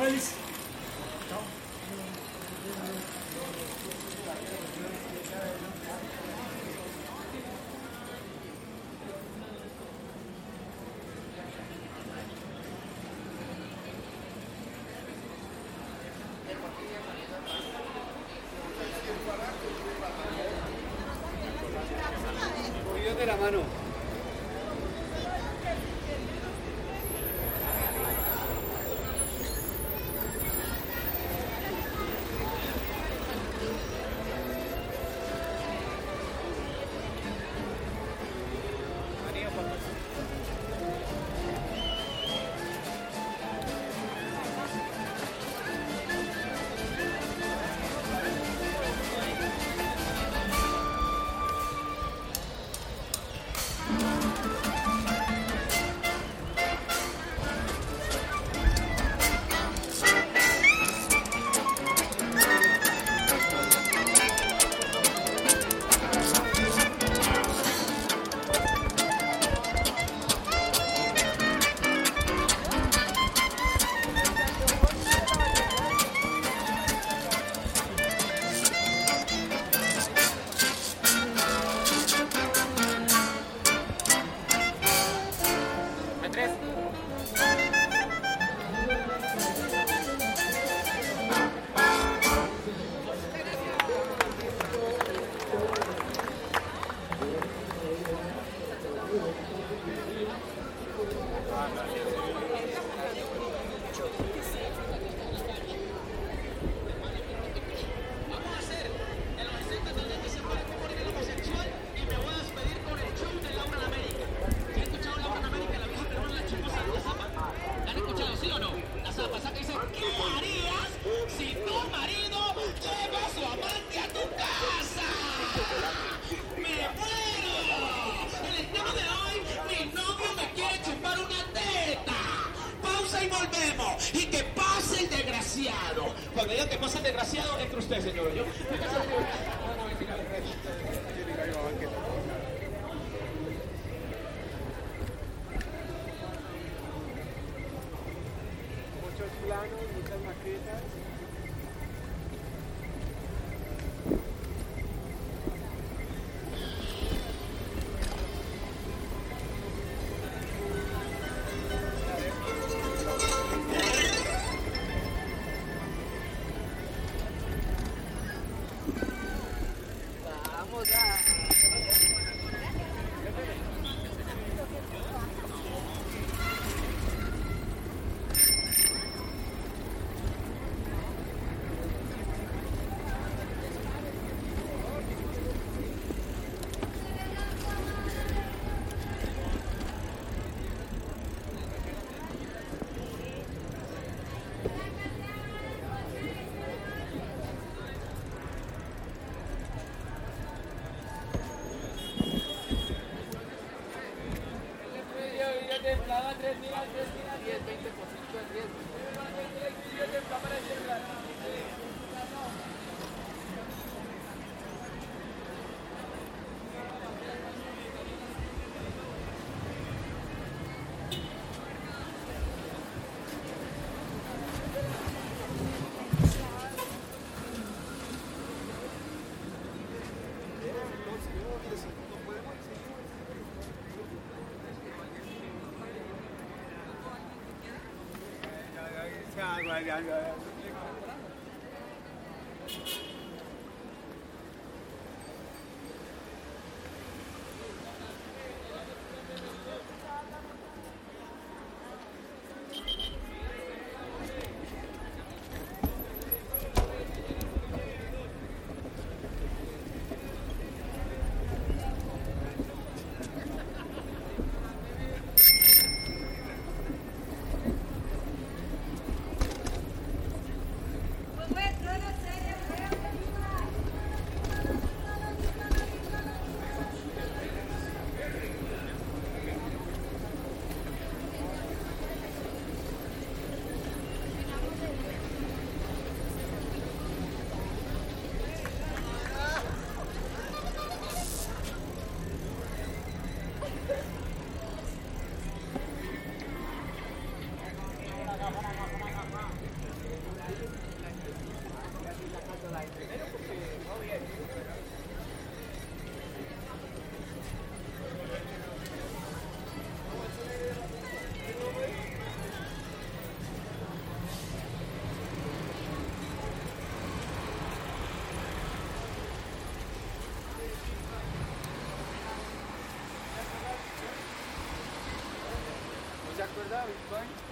friends. 0.00 0.39
Planos, 149.60 149.92
muchas 149.94 150.20
maquetas. 150.24 151.19
Pues, 239.82 240.04
no, 240.04 240.10
no 240.10 240.29
go, 326.86 326.92
it's 326.92 327.02
fine. 327.10 327.49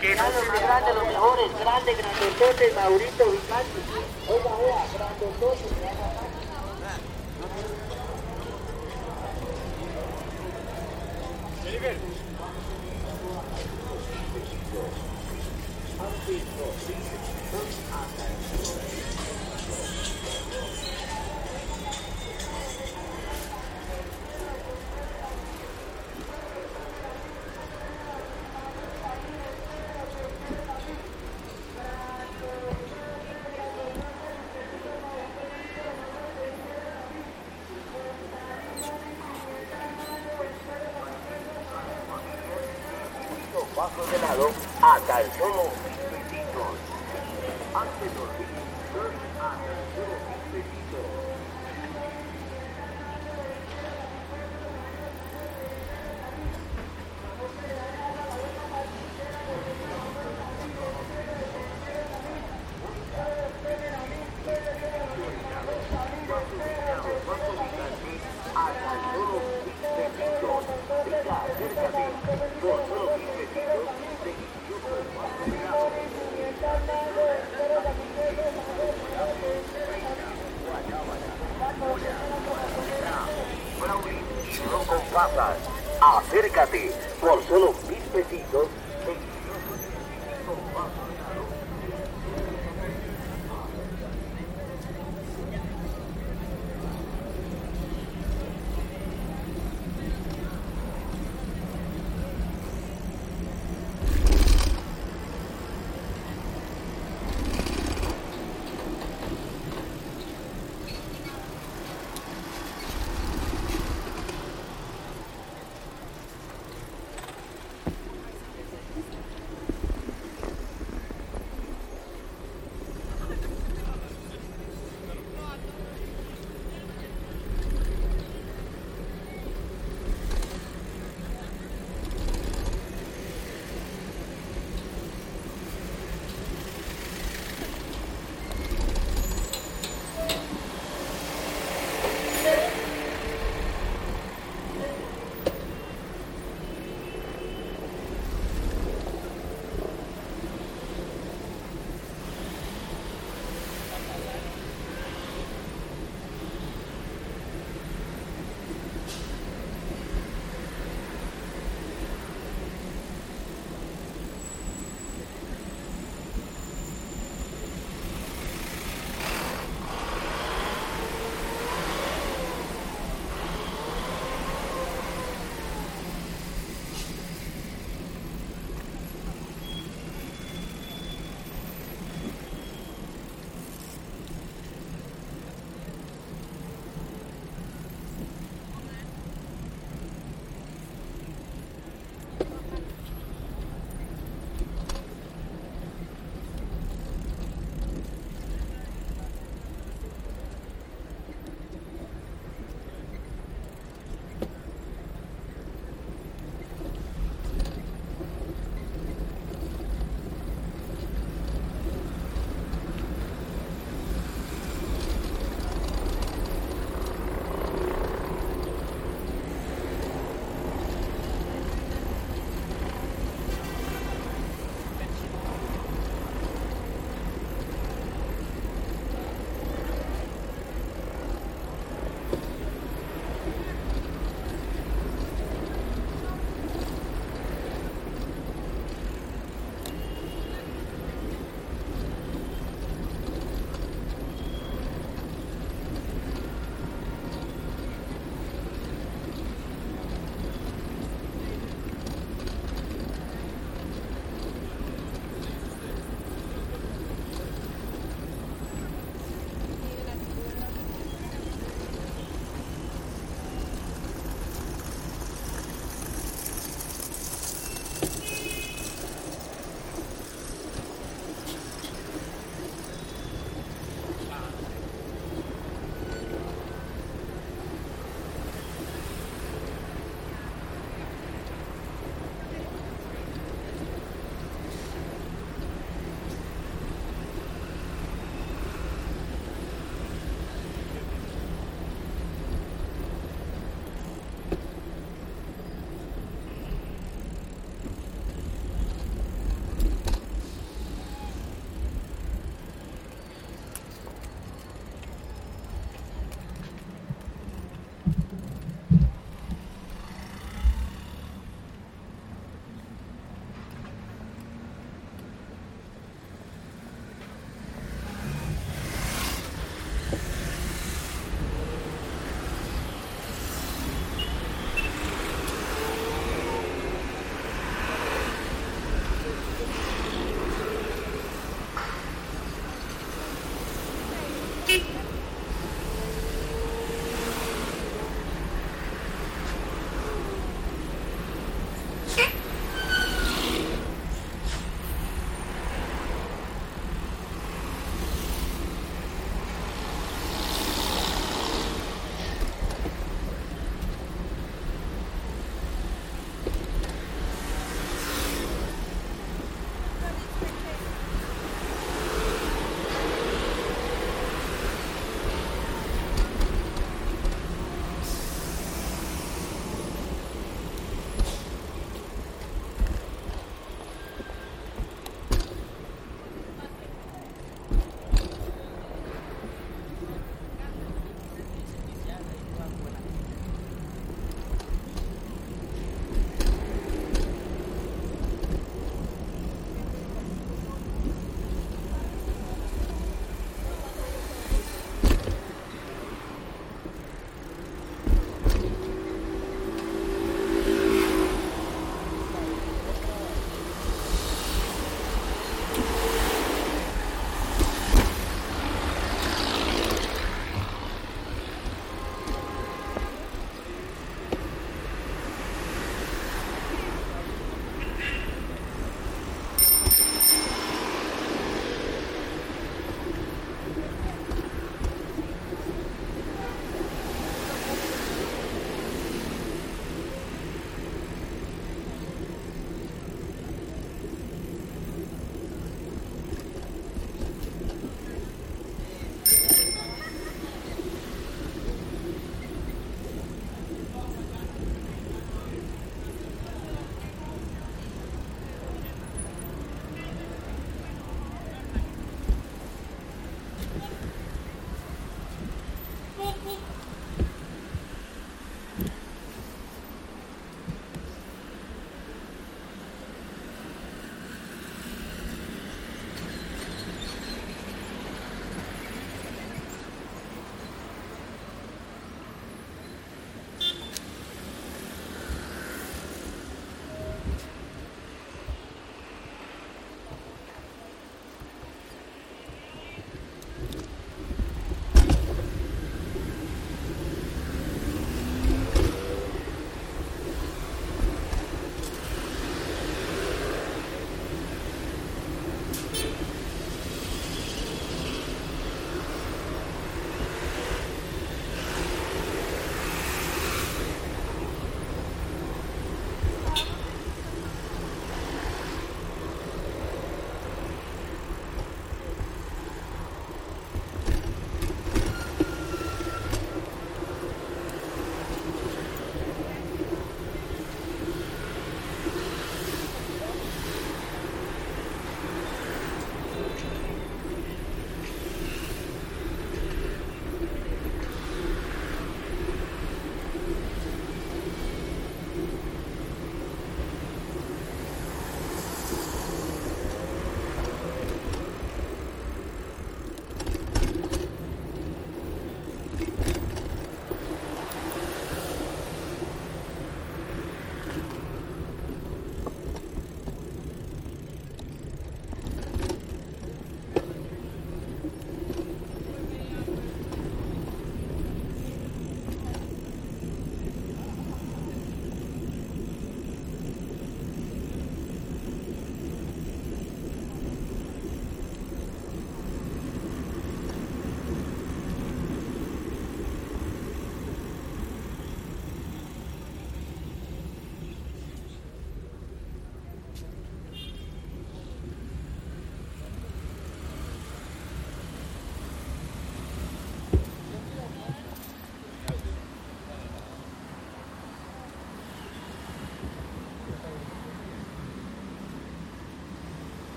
que 0.00 0.14
no 0.14 0.22
se 0.30 0.46
más 0.46 0.62
grande, 0.62 0.94
los 0.94 1.06
mejores, 1.06 1.58
grande, 1.60 1.94
grandotote, 1.94 2.72
Maurito, 2.74 3.30
Vicente. 3.30 3.80
Oiga, 4.28 4.50
oiga, 4.56 4.84